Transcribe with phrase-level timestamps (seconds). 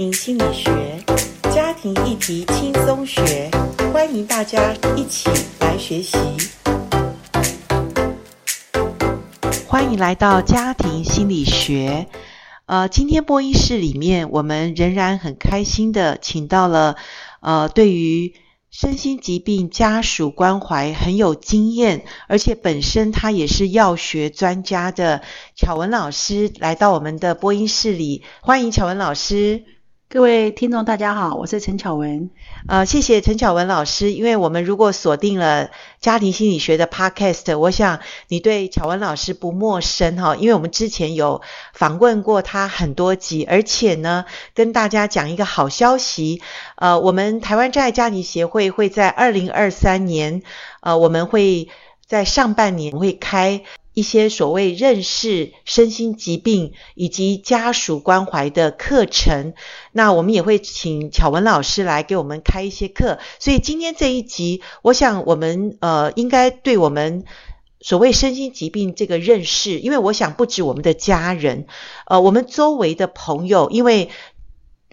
[0.00, 1.04] 心理学，
[1.54, 3.50] 家庭议题轻松学，
[3.92, 5.28] 欢迎大家一起
[5.60, 6.16] 来学习。
[9.68, 12.06] 欢迎来到家庭心理学。
[12.64, 16.96] 呃，今天播音室里面，我们仍然很开心的请到了
[17.40, 18.32] 呃，对于
[18.70, 25.20] 身心疾病家属关怀很有经验，而且本身他也是药学专家的
[25.54, 29.64] 巧文老师来到我们的播音室里，欢迎巧文老师。
[30.12, 32.30] 各位听众，大家好，我是陈巧文。
[32.66, 35.70] 呃，谢谢陈巧文老师，因为我们如果锁定了
[36.00, 41.42] 家庭心理学的 Podcast，我想你对巧文老师不陌生哈，因为我们之前有
[41.74, 46.42] 访问过他很多集，而且呢，跟大家讲一个好消息，
[46.74, 50.42] 呃，我们台湾真爱家庭协会会在二零二三年，
[50.80, 51.68] 呃，我们会
[52.04, 53.62] 在上半年会开。
[53.92, 59.54] 一些所谓认识身心疾病以及家属关怀的课程，
[59.92, 63.18] 那我们也会请巧文老师来给我们开一些课。
[63.38, 67.24] 所以今天这一集，我想我们呃应该对我们
[67.80, 71.66] 所谓身心疾病这个认识，因为我想不止我们的家人，
[72.06, 74.10] 呃，我们周围的朋友，因为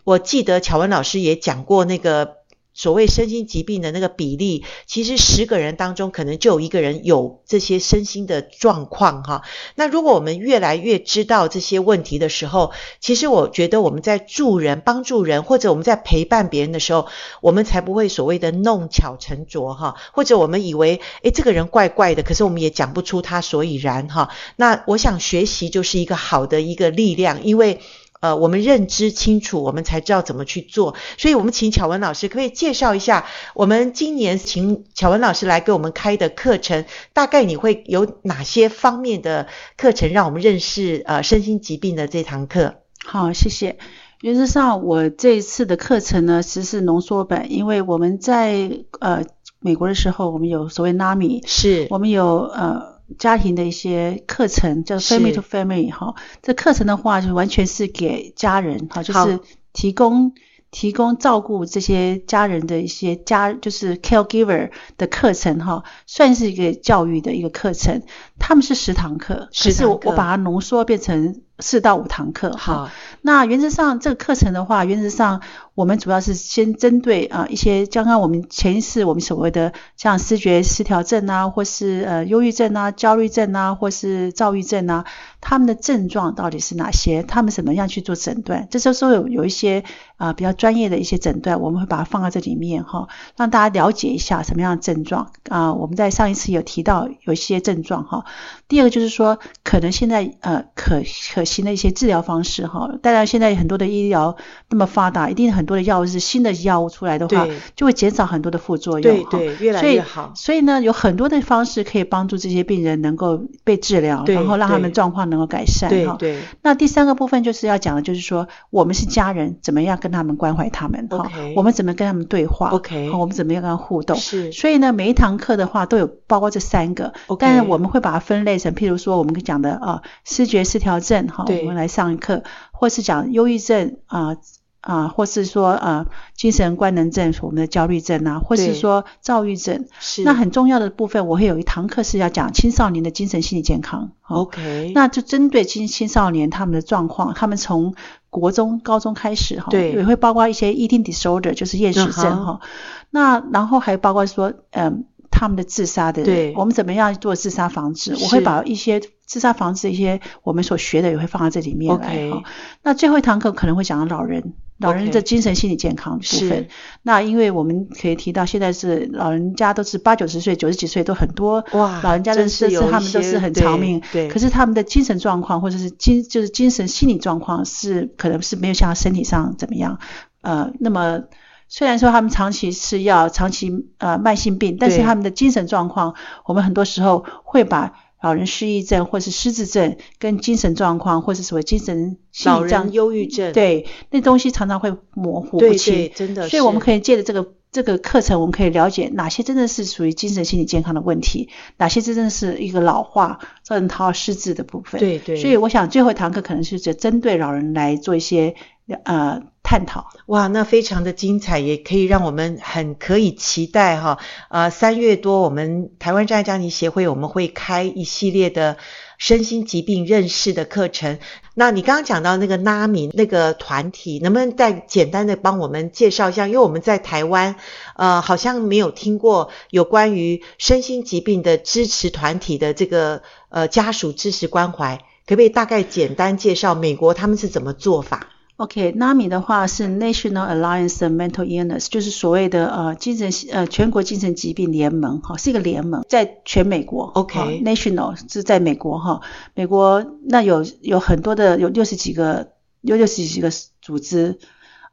[0.03, 2.37] 我记得巧文老师也讲过那个。
[2.77, 9.41] 所谓身心疾病的那个比例，其实十个人当中可能就有一个人有这些身心的状况哈。
[9.73, 17.07] 那如果我们越来越知道这些问题的时候，其实我觉得我们在助人、帮助人，或者我们在陪伴别人的时候，
[17.41, 19.95] 我们才不会所谓的弄巧成拙哈。
[20.13, 24.29] 或者我们以为，诶，这个人怪怪的，可是我们也讲不出他所以然哈。
[24.55, 27.79] 那我想学习就是一个好的一个力量，因为。
[28.27, 30.95] 呃，我们认知清楚，我们才知道怎么去做。
[31.17, 39.47] 所以，我们请巧文老师可，可以介绍一下，我们今年请巧文老师来给我们开的课程，大概你会有哪些方面的
[39.77, 42.75] 课程，让我们认识呃身心疾病的这堂课？
[43.05, 43.77] 好，谢谢。
[44.19, 48.69] 原则上，我这一次的课程呢，其实是浓缩版，因为我们在
[48.99, 49.23] 呃
[49.61, 52.96] 美国的时候，我们有所谓 NAMI，是我们有呃。
[53.17, 59.39] 家庭的一些课程叫 Family to Family 哈，这课程的话就完全是给家人哈，就是
[59.73, 60.33] 提供
[60.69, 68.01] 提供照顾这些家人的一些家就是 caregiver 的课程哈，算是一个教育的一个课程。
[68.37, 72.51] 他们是十堂课，可是我我把它浓缩变成四到五堂课。
[72.51, 72.91] 哈，
[73.21, 75.41] 那原则上这个课程的话，原则上。
[75.77, 85.05] 我们主要是先针对啊一些刚刚我们前一次我们所谓的像视觉失调症啊，或是呃忧郁症啊、焦虑症啊，或是躁郁症啊，
[85.39, 87.21] 他们的症状到底是哪些？
[87.21, 88.67] 他们怎么样去做诊断？
[88.71, 89.83] 这时候有有一些
[90.17, 93.07] 啊比较专业的一些诊断，我们会把它放在这里面哈，
[93.37, 95.73] 让大家了解一下什么样的症状啊。
[95.75, 98.25] 我们在上一次有提到有一些症状哈。
[98.67, 102.89] 第二个就是说，可能现在呃可可行的一些治疗方式哈。
[103.03, 104.35] 当然现在很多的医疗
[104.69, 105.67] 那么发达，一定很。
[105.67, 107.45] 多的药物是新的药物出来的话，
[107.75, 109.01] 就会减少很多的副作用。
[109.01, 110.31] 对对，越来越好。
[110.33, 115.89] 所以，呢，有很多的方式可以帮助这些病人能够被治疗，然后让他们状况能够改善。
[116.05, 116.39] 哈对。
[116.61, 121.07] 那第三个部分就是要讲的，就是说我们是家人，怎么样跟他们关怀他们？
[121.09, 124.17] 哈，我们怎么跟他们对话？OK，我们怎么样跟他互动？
[124.17, 124.51] 是。
[124.51, 134.37] 所以呢，每一堂课的话都有包括这三个，但是我们会把它分类成，譬如说我们讲的啊，视觉失调症，哈，我们来上课，或是讲忧郁症啊。
[134.79, 144.11] 啊，或是说呃，精神官能症，我们的焦虑症啊，或是说躁郁症，是那很重要的部分，我会有一堂课是要讲青少年的精神心理健康。
[144.29, 147.95] OK，那就针对青青少年他们的状况，他们从
[148.29, 152.59] 国中、高中开始哈，对，也会包括一些 eating disorder，就是厌食症哈。
[152.61, 152.67] Uh.
[153.09, 155.05] 那然后还包括说，嗯，
[155.37, 158.13] 他们的自杀的人，对，我们怎么样做自杀防治？
[158.15, 158.99] 我会把一些。
[159.27, 162.15] 自杀防治一些我们所学的也会放在这里面来。
[162.15, 162.43] Okay.
[162.81, 166.69] 那最后一堂课可能会讲到老人，老人的精神心理健康部分。
[167.03, 171.61] 那因为我们可以提到，现在是老人家都是八九十岁、九十几岁都很多。
[171.73, 174.01] 哇，老人家的是他们都是很长命。
[174.13, 179.99] 对可是他们的精神状况或者是精就是精神心理状况是可能是没有像身体上怎么样。
[180.39, 181.23] 呃，那么
[181.67, 186.15] 虽然说他们长期吃药、长期呃慢性病，但是他们的精神状况，
[186.45, 187.93] 我们很多时候会把。
[188.19, 196.49] 老人失忆症或是失智症跟精神状况，或是什么精神老人忧郁症，对，那东西常常会模糊不清，对对，真的。
[196.49, 201.47] 所以我们可以借着这个这个课程，我们可以了解哪些真的是属于精神心理健康的问题，
[201.77, 204.99] 哪些真的是一个老化造成他失智的部分。
[204.99, 205.35] 对对。
[205.35, 208.55] 所以我想最后一堂课可能是针对老人来做一些
[209.03, 209.43] 呃。
[209.69, 210.07] 探讨。
[210.27, 214.17] 哇，那非常的精彩，也可以让我们很可以期待哈。
[214.49, 218.77] 呃，三月多，我们台湾障碍家庭协会我们会开一系列的
[219.17, 221.19] 身心疾病认识的课程。
[221.53, 226.47] 那你刚刚讲到那个拉米那个团体，能不能再简单的帮我们介绍一下？
[226.47, 227.55] 因为我们在台湾，
[227.95, 235.03] 呃，好像没有听过有关于身心疾病的支持团体的这个呃家属支持关怀。
[235.25, 247.05] 可不可以大概简单介绍美国他们是怎么做法？OK，NAMI 的话是 National Alliance of Mental Illness，就是所谓的呃精神呃全国精神疾病联盟哈，是一个联盟，在全美国。
[247.15, 249.21] OK，National 是在美国哈，
[249.53, 253.51] 美国那有有很多的有六十几个有六十几个
[253.81, 254.39] 组织，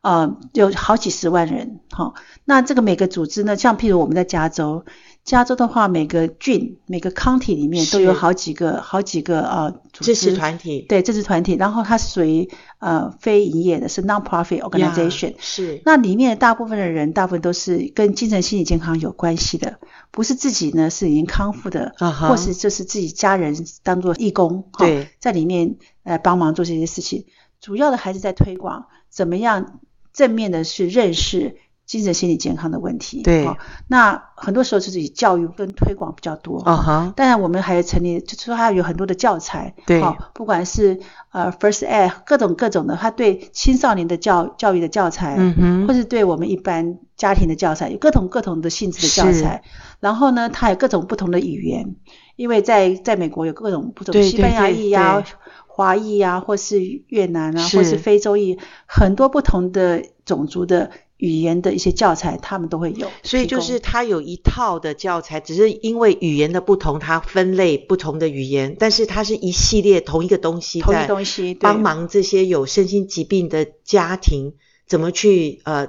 [0.02, 2.14] 呃有好几十万人哈。
[2.44, 4.84] 那这个每个组织呢，像譬如我们在加州。
[5.25, 11.55] 加州的话，每个郡、每个 county 里面都有好几个、好几个呃组织支持团体，对支持团体。
[11.55, 15.32] 然后它是属于呃非营业的，是 non-profit organization。
[15.32, 15.82] Yeah, 是。
[15.87, 19.79] 那里面大部分的人，大部分都是跟精神心理健康有关系的，
[20.11, 22.29] 不是自己呢是已经康复的，uh -huh.
[22.29, 27.25] 或是就是自己家人当做义工，对，在里面呃帮忙做这些事情。
[27.62, 29.81] 主要的还是在推广怎么样
[30.12, 31.56] 正面的去认识。
[31.86, 33.58] 精神心理健康的问题，对，哦、
[33.88, 37.12] 那很多时候就是以教育跟推广比较多，啊哈。
[37.14, 41.00] 当然我们还有成立，就是说它有很多的教材，对，哦、不管是
[41.31, 49.62] 呃 First Aid 各种各种的，它对青少年的教教育的教材，嗯哼，或是对我们一般家庭的教材，有各种各种的性质的教材。
[50.00, 51.96] 然后呢，它有各种不同的语言，
[52.37, 55.22] 因为在在美国有各种不同西班牙裔呀、
[55.66, 60.90] 华裔呀，或是越南啊，或是非洲裔，很多不同的种族的。
[61.25, 74.53] 语言的一些教材，他们都会有，所以就是它有一套的教材，只是因为语言的不同，它分类不同的语言，但是它是一系列同一个东西，同一个东西，帮忙这些有身心疾病的家庭
[74.87, 75.88] 怎么去呃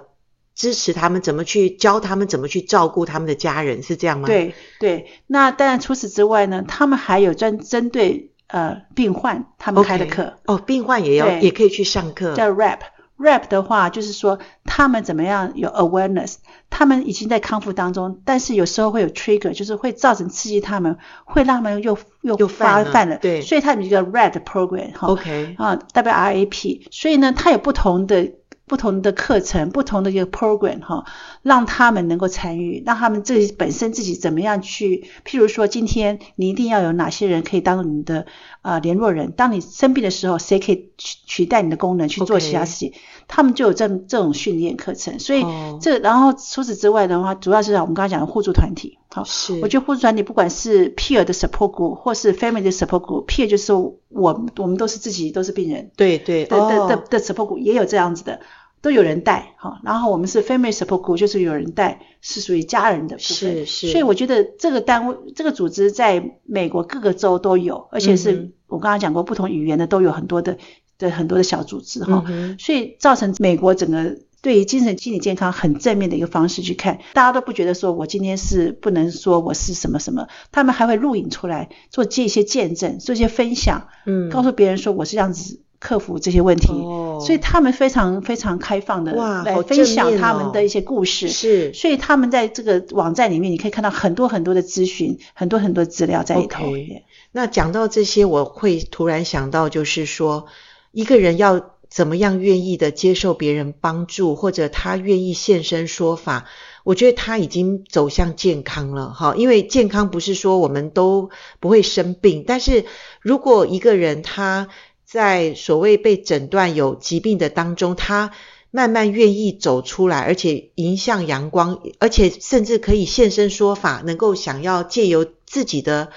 [0.55, 4.27] 支持他们，怎么去教他们，怎么去照顾他们的家人，是这样吗？
[4.27, 10.53] 对对，那当然除此之外呢，他们还有专针对呃病患他们开的课，okay.
[10.55, 12.79] 哦，病患也要也可以去上课，叫 RAP。
[13.17, 16.35] Rap 的话，就是说他们怎么样有 awareness，
[16.69, 23.17] 他们已经在康复当中，但是有时候会有 trigger，就是会造成刺激他们，会让他们又又又发犯了。
[23.17, 25.07] 对，所以他们一个 RAP program 哈。
[25.07, 25.55] OK。
[25.57, 28.33] 啊代表 R A P，所以呢，它有不同的。
[28.67, 31.05] 不同的课程，不同的一个 program 哈，
[31.43, 38.25] 让他们能够参与，让他们自己本身自己怎么样去，譬如说今天你一定要有哪些人可以当你的
[38.63, 42.93] 呃联络人，当你生病的时候，谁可以取取代你的功能去做其他事情.
[43.27, 45.19] 他们就有这这种训练课程。
[45.19, 45.43] 所以
[45.81, 53.73] 这个，然后除此之外的话，主要是我们刚刚讲的互助团体，好，是，我觉得互助团体不管是 peer 的 support group 或是 family 的 support group，peer 就是
[54.15, 58.39] 我我们都是自己都是病人，对对，的的的的 support group 也有这样子的。
[58.81, 63.25] 都有人带，哈，然后我们是 family support group，就是有人带，是属于家人的部分。
[63.25, 63.87] 是是。
[63.89, 70.59] 所以我觉得这个单位、这个组织在美国各个州都有，而且是我刚刚讲过，不同语言的都有很多的
[70.99, 72.57] 的很多的小组织，哈、嗯。
[72.59, 85.61] 所以造成美国整个对于精神心理健康很正面的一个方式去看，大家都不觉得说我今天是不能说我是什么什么，他们还会录影出来做这些见证，做一些分享，嗯，告诉别人说我是这样子。
[85.77, 89.11] 克服这些问题，哦，所以他们非常非常开放的
[89.43, 91.27] 来分享他们的一些故事。
[91.27, 96.65] 是，所以他们在这个网站里面，你可以看到很多很多的咨询，很多很多资料在里头。
[96.65, 97.03] Okay.
[97.33, 100.47] 那讲到这些，我会突然想到，就是说，
[100.91, 106.43] 一个人要怎么样愿意的接受别人帮助，或者他愿意现身说法，
[106.83, 109.33] 我觉得他已经走向健康了哈。
[109.37, 111.29] 因为健康不是说我们都
[111.61, 112.83] 不会生病，但是
[113.21, 114.67] 如果一个人他
[115.05, 118.31] 在所谓被诊断有疾病的当中，他
[118.71, 126.09] 慢慢愿意走出来，而且迎向阳光，而且甚至可以现身说法，能够想要借由自己的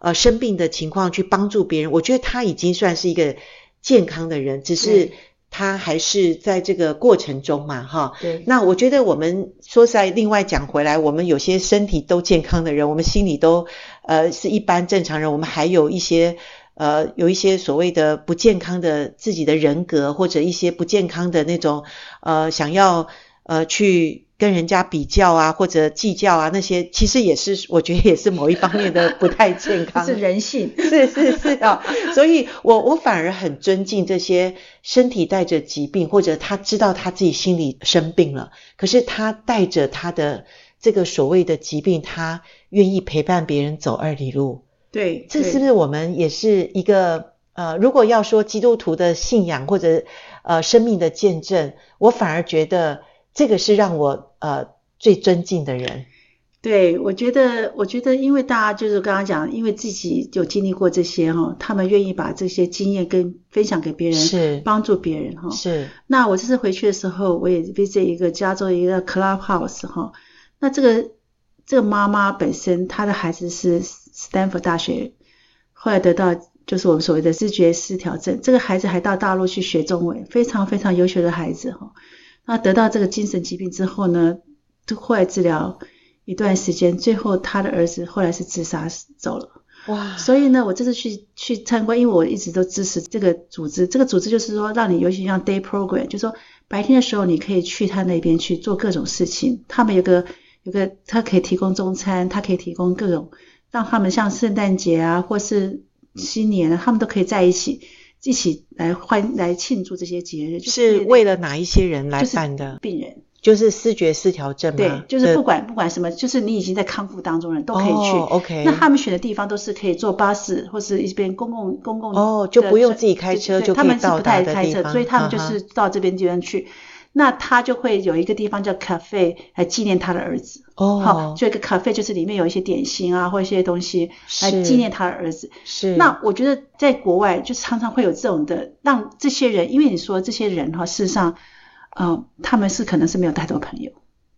[0.00, 1.92] 呃生病的情况去帮助别人。
[1.92, 3.36] 我觉得他已经算是一个
[3.82, 5.12] 健康的人，只是
[5.50, 8.12] 他还是在这个过程中嘛，哈。
[8.20, 8.42] 对。
[8.46, 13.66] 那我觉得我们说实在，另外讲回来，我们有些身体都健康的人，我们心里都
[14.02, 16.36] 呃是一般正常人，我们还有一些。
[16.74, 21.84] 呃，有一些所谓的不健康的自己的人格，或者一些不健康的那种
[22.22, 23.08] 呃，想要
[23.42, 30.04] 呃去跟人家比较啊， 或者计较啊，那些其实也是我觉得也是某一方面的不太健康。
[30.06, 40.46] 是人性， 是是是啊，所以我我反而很尊敬这些身体带着疾病，或者他知道他自己心里生病了，可是他带着他的
[40.80, 44.64] 这个所谓的疾病，他愿意陪伴别人走二里路。
[44.90, 50.02] 对，这是不是我们也是一个呃，如果要说基督徒的信仰或者
[50.42, 53.02] 呃生命的见证，我反而觉得
[53.34, 54.68] 这个是让我呃
[54.98, 56.06] 最尊敬的人。
[56.62, 65.48] 对，我觉得，我觉得，因为大家就是刚刚讲，因为自己有经历过这些哈，他们愿意把这些经验跟分享给别人，是帮助别人哈。
[65.48, 65.88] 是。
[66.06, 70.12] 那我这次回去的时候，我也 visit 一个加州一个 clubhouse 哈。
[70.58, 71.12] 那这个
[71.64, 75.14] 这个妈妈本身，她的孩子是 Stanford 大学，
[75.72, 78.38] 后来得到就是我们所谓的知觉失调症。
[78.42, 81.92] 这个孩子还到大陆去学中文，非常非常优秀的孩子哈。
[82.50, 84.38] 那得到这个精神疾病之后呢，
[84.84, 85.78] 就后来治疗。
[86.24, 89.62] 一段时间，最后他的儿子后来是自杀走了。
[89.86, 90.16] 哇！
[90.16, 93.86] 所以呢，我这次去去参观，因为我一直都支持这个组织。
[93.86, 96.34] 这个组织就是说，让你尤其像 day program，就是说
[96.66, 99.64] 白天的时候你可以去他那边去做各种事情。
[99.68, 100.24] 他们有个
[100.64, 103.30] 有个，他可以提供中餐，他可以提供各种，
[103.70, 105.84] 让他们像圣诞节啊，或是
[106.16, 107.80] 新年啊，他们都可以在一起
[108.22, 110.60] 一起来欢来庆祝这些节日。
[110.60, 112.78] 就是为了哪一些人来办的？
[112.80, 113.22] 病人。
[113.42, 114.76] 就是视觉失调症吗？
[114.76, 118.10] 对，就是不管不管什么，就是你已经在康复当中的人都可以去。
[118.18, 118.64] 哦，OK。
[118.66, 123.72] 那他们选的地方都是可以坐巴士或是一边公共公共哦，就不用自己开车就。
[123.72, 126.68] 他们是不太开车，所以他们就是到这边地方去。
[127.12, 130.62] 那他就会有一个地方叫 cafe 来纪念他的儿子。
[130.76, 131.00] 哦。
[131.00, 134.10] 好，就一个 cafe 就是里面有一些点心啊或一些东西
[134.42, 135.50] 来纪念他的儿子。
[135.64, 135.96] 是。
[135.96, 141.36] 那我觉得在国外就常常会有这种的，让这些人，因为你说这些人哈，事实上。
[141.96, 143.90] 嗯、呃，他们是可能是没有太多朋友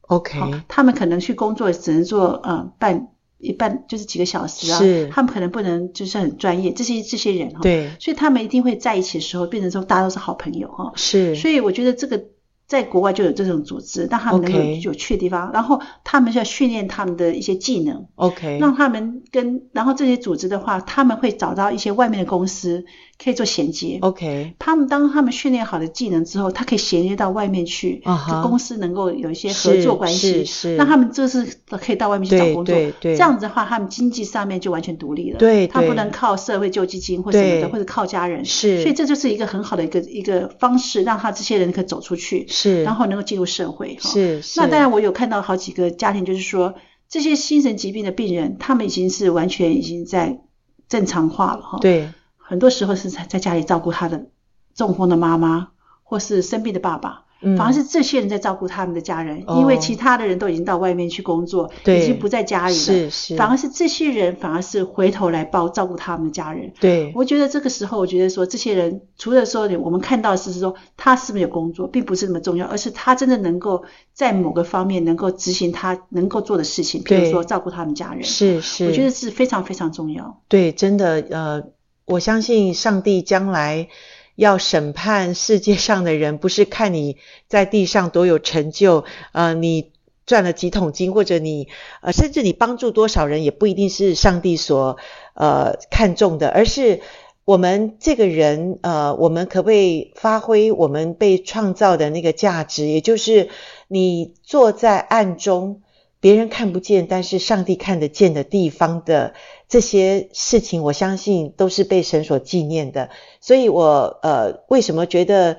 [0.08, 12.24] ，OK，他们可能去工作只能做呃半一半就是几个小时啊，是，他们可能不能就是很专业，这些这些人哈，对，所以他们一定会在一起的时候变成说大家都是好朋友哈，是，所以我觉得这个。
[12.72, 22.86] 在国外就有这种组织，让他们能够有去的地方.然后他们要训练他们的一些技能，OK，让他们跟然后这些组织的话，他们会找到一些外面的公司
[23.22, 28.42] 可以做衔接，OK，他们当他们训练好的技能之后，他可以衔接到外面去，uh -huh.
[28.42, 33.12] 公司能够有一些合作关系，是他们这是可以到外面去找工作，对对。
[33.12, 43.42] 对，这样子的话，他们经济上面就完全独立了，对，对，他不能靠社会救济金或什么的，或者靠家人，是，所以这就是一个很好的一个一个方式，让他这些人可以走出去，是，然后能够进入。
[43.44, 44.60] 社会哈，是是。
[44.60, 46.74] 那当然，我有看到好几个家庭，就是说
[47.08, 50.40] 这些精神疾病的病人，他们已经是完全已经在
[50.88, 51.78] 正常化了哈。
[51.80, 54.26] 对，很多时候是在在家里照顾他的
[54.74, 55.68] 中风的妈妈，
[56.02, 57.24] 或是生病的爸爸。
[57.56, 62.80] 反而是这些人在照顾他们的家人，嗯，因为其他的人都已经到外面去工作，对，已经不在家里了。
[62.80, 63.36] 是是。
[63.36, 66.72] 反而是这些人，反而是回头来包照顾他们的家人。
[66.78, 67.12] 对。
[67.16, 73.82] 我觉得这个时候，我觉得说这些人，除了说我们看到的是说他是不是有工作，并不是那么重要，而是他真的能够
[74.12, 78.22] 在某个方面能够执行他能够做的事情，比如说照顾他们家人。
[78.22, 78.86] 是是。
[78.86, 80.40] 我觉得是非常非常重要。
[80.48, 81.62] 对，真的，呃，
[82.04, 83.88] 我相信上帝将来。
[84.34, 89.92] 要审判世界上的人，不是看你在地上多有成就，呃，你
[90.24, 91.68] 赚了几桶金，或者你
[92.00, 94.96] 呃，甚至你帮助多少人，也不一定是上帝所
[95.34, 97.00] 呃看重的，而是
[97.44, 102.86] 我们这个人，呃，我们可不可以发挥我们被创造的那个价值？
[102.86, 103.50] 也就是
[103.88, 105.82] 你坐在暗中，
[106.20, 109.34] 别人看不见，但是上帝看得见的地方的。
[109.72, 113.08] 这些事情，我相信都是被神所纪念的。
[113.40, 115.56] 所以我，呃，为什么觉得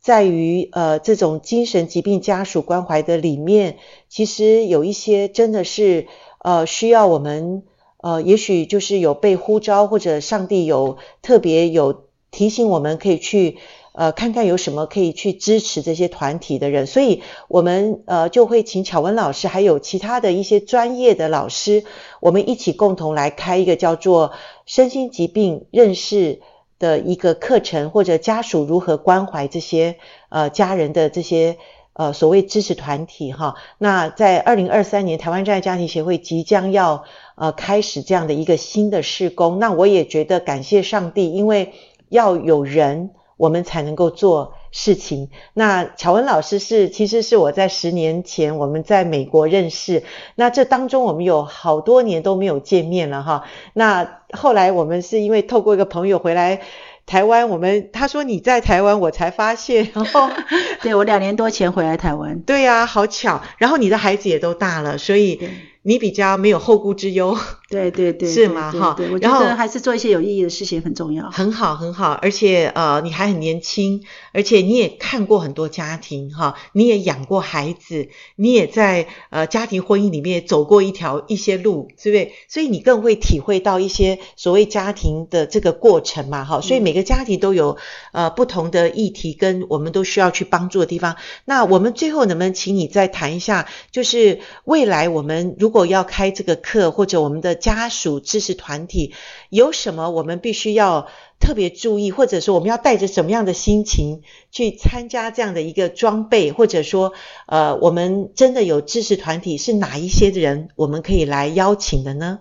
[0.00, 3.76] 在于呃这种精神疾病家属关怀的里面，
[4.08, 6.06] 其实有一些真的是
[6.38, 7.64] 呃需要我们
[7.98, 13.58] 呃，也许就是有被呼召，或者上帝有特别有提醒我们可以去。
[14.00, 21.84] 呃，看看有什么可以去支持这些团体的人，所以我们呃就会请巧文老师，还有其他的一些专业的老师，
[22.20, 24.32] 我们一起共同来开一个叫做
[24.64, 26.40] 身心疾病认识
[26.78, 29.96] 的一个课程，或者家属如何关怀这些
[30.30, 31.58] 呃家人的这些
[31.92, 33.56] 呃所谓支持团体哈。
[33.76, 37.04] 那在二零二三年，台湾真爱家庭协会即将要
[37.34, 41.74] 呃开始这样的一个新的施工，那我也觉得感谢上帝，因为
[42.08, 43.10] 要有人。
[43.40, 45.30] 我们才能够做事情。
[45.54, 50.02] 那巧文老师是，其实是我在十年前我们在美国认识。
[50.34, 53.44] 那这当中我们有好多年都没有见面了哈。
[53.72, 56.60] 那后来我们是因为透过一个朋友回来
[57.06, 59.88] 台湾，我们他说你在台湾，我才发现。
[59.94, 60.28] 然后
[60.82, 62.40] 对，我两年多前回来台湾。
[62.40, 63.40] 对呀，好巧。
[63.56, 65.40] 然后你的孩子也都大了，所以
[65.80, 67.34] 你比较没有后顾之忧，
[67.70, 68.70] 对对对，是吗？
[68.70, 71.30] 哈，我觉得还是做一些有意义的事情很重要。
[71.30, 82.34] 很好很好，而且呃你还很年轻，而且你也看过很多家庭哈，你也养过孩子，你也在呃家庭婚姻里面走过一条一些路，对不对？
[82.48, 86.60] 所以你更会体会到一些所谓家庭的这个过程嘛，哈。
[86.60, 87.78] 所以每个家庭都有
[88.12, 91.16] 呃不同的议题，跟我们都需要去帮助的地方。
[91.46, 99.14] 那我们最后能不能请你再谈一下，就是未来我们如如果要开这个课，或者我们的家属支持团体
[99.50, 101.06] 有什么我们必须要
[101.38, 107.12] 特别注意，或者说我们要带着什么样的心情去参加这样的一个装备，或者说
[107.46, 112.40] 呃，我们真的有支持团体是哪一些人我们可以来邀请的呢？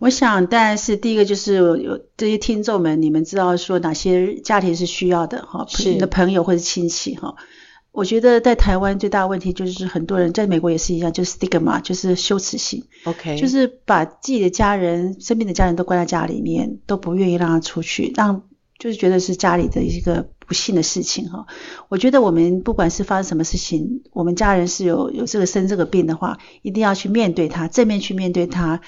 [0.00, 7.36] 我想当然是第一个就是有这些听众们，你们知道说哪些家庭是需要的哈，是你的朋友或者亲戚哈。
[7.94, 12.82] 我觉得在台湾最大的问题就是很多人在美国也是一样，就是 stigma，就是羞耻心。
[13.04, 18.42] OK，就是把自己的家人、身边的家人都关在家里面，都不愿意让他出去，让
[18.80, 21.46] 就是觉得是家里的一个不幸的事情哈。
[21.88, 28.80] 我觉得我们不管是发生什么事情，我们家人是有有这个生这个病的话，一定要去面对他，正面去面对他。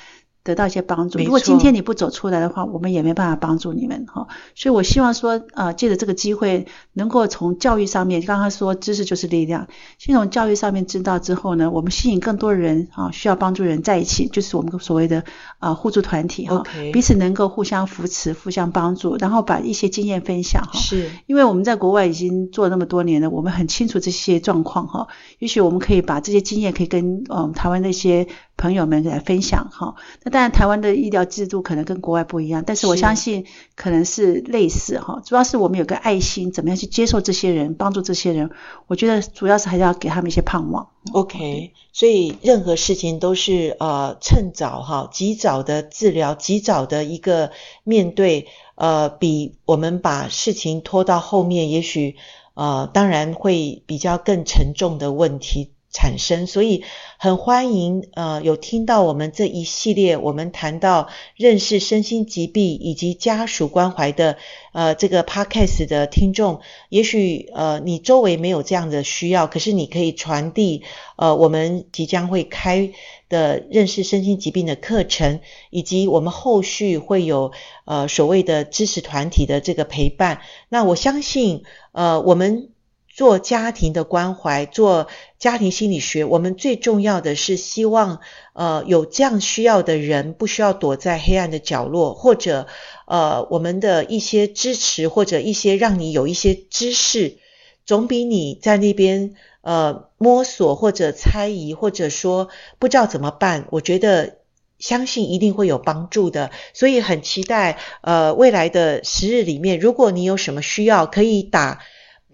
[0.46, 1.18] 得到一些帮助。
[1.18, 4.28] 如果今天你不走出来的话，我们也没办法帮助你们哈。
[4.54, 9.66] 所以我希望说，呃，借着这个机会，能够从教育上面，刚刚说知识就是力量，
[9.98, 15.24] 先从教育上面知道之后呢，我们吸引更多人啊，需要帮助人在一起，就是我们所谓的
[15.58, 16.62] 啊互助团体哈.
[16.92, 20.78] 彼此能够互相扶持、互相帮助，然后把一些经验分享哈。
[20.78, 21.10] 是。
[21.26, 25.08] 因为我们在国外已经做了那么多年了，我们很清楚这些状况哈。
[25.40, 28.28] 也许我们可以把这些经验可以跟嗯台湾那些。
[28.56, 33.44] 朋友们来分享哈，那当然台湾的医疗制度可能跟国外不一样，但是我相信
[33.74, 35.20] 可能是类似哈。
[35.24, 38.50] 主要是我们有个爱心，怎么样去接受这些人，帮助这些人。
[38.86, 40.88] 我觉得主要是还是要给他们一些盼望。
[41.12, 47.50] OK，所以任何事情都是呃趁早哈，及早的治疗，及早的一个
[47.84, 52.16] 面对，呃，比我们把事情拖到后面，也许
[52.54, 56.84] 呃当然会比较更沉重的问题产生，所以
[57.16, 64.36] 很欢迎呃有听到我们这一系列我们谈到认识身心疾病以及家属关怀的
[64.74, 66.60] 呃这个 podcast 的听众，
[66.90, 70.82] 也许呃你周围没有这样的需要，可是你可以传递
[71.16, 72.92] 呃我们即将会开
[73.30, 77.52] 的认识身心疾病的课程，以及我们后续会有
[77.86, 80.42] 呃所谓的支持团体的这个陪伴。
[80.68, 81.62] 那我相信
[81.92, 82.68] 呃我们。
[83.16, 85.06] 做家庭的关怀，做
[85.38, 88.20] 家庭心理学，我们最重要的是希望，
[88.52, 92.66] 呃，有这样需要的人不需要躲在黑暗的角落，或者，
[93.06, 97.38] 呃，我们的一些支持或者一些让你有一些知识，
[97.86, 104.40] 总比你在那边呃摸索或者猜疑或者说不知道怎么办，我觉得
[104.78, 106.50] 相信一定会有帮助的。
[106.74, 111.80] 所以很期待，呃，未来的十日里面，如果你有什么需要，可以打。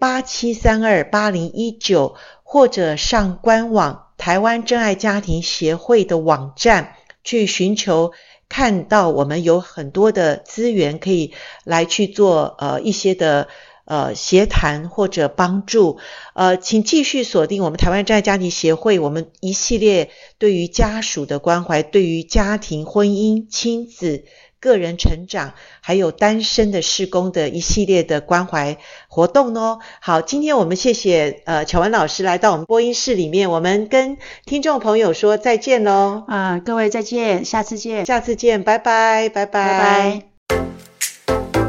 [0.03, 8.11] 八七三二八零一九，或者上官网台湾真爱家庭协会的网站去寻求，
[8.49, 11.31] 看到我们有很多的资源可以
[11.63, 13.47] 来去做呃一些的
[13.85, 15.99] 呃协谈或者帮助，
[16.33, 24.25] 呃，请继续锁定我们台湾真爱家庭协会，我们一系列对于家属的关怀，对于家庭、婚姻、亲子。
[24.63, 28.77] 个人成长，还有单身的施工的一系列的关怀
[29.09, 29.79] 活动哦。
[29.99, 36.23] 好，今天我们谢谢呃巧文老师来到我们播音室里面，我们跟听众朋友说再见喽。
[36.29, 40.23] 啊，各位再见，下次见，下次见，拜拜，拜拜。
[40.47, 41.62] 拜拜。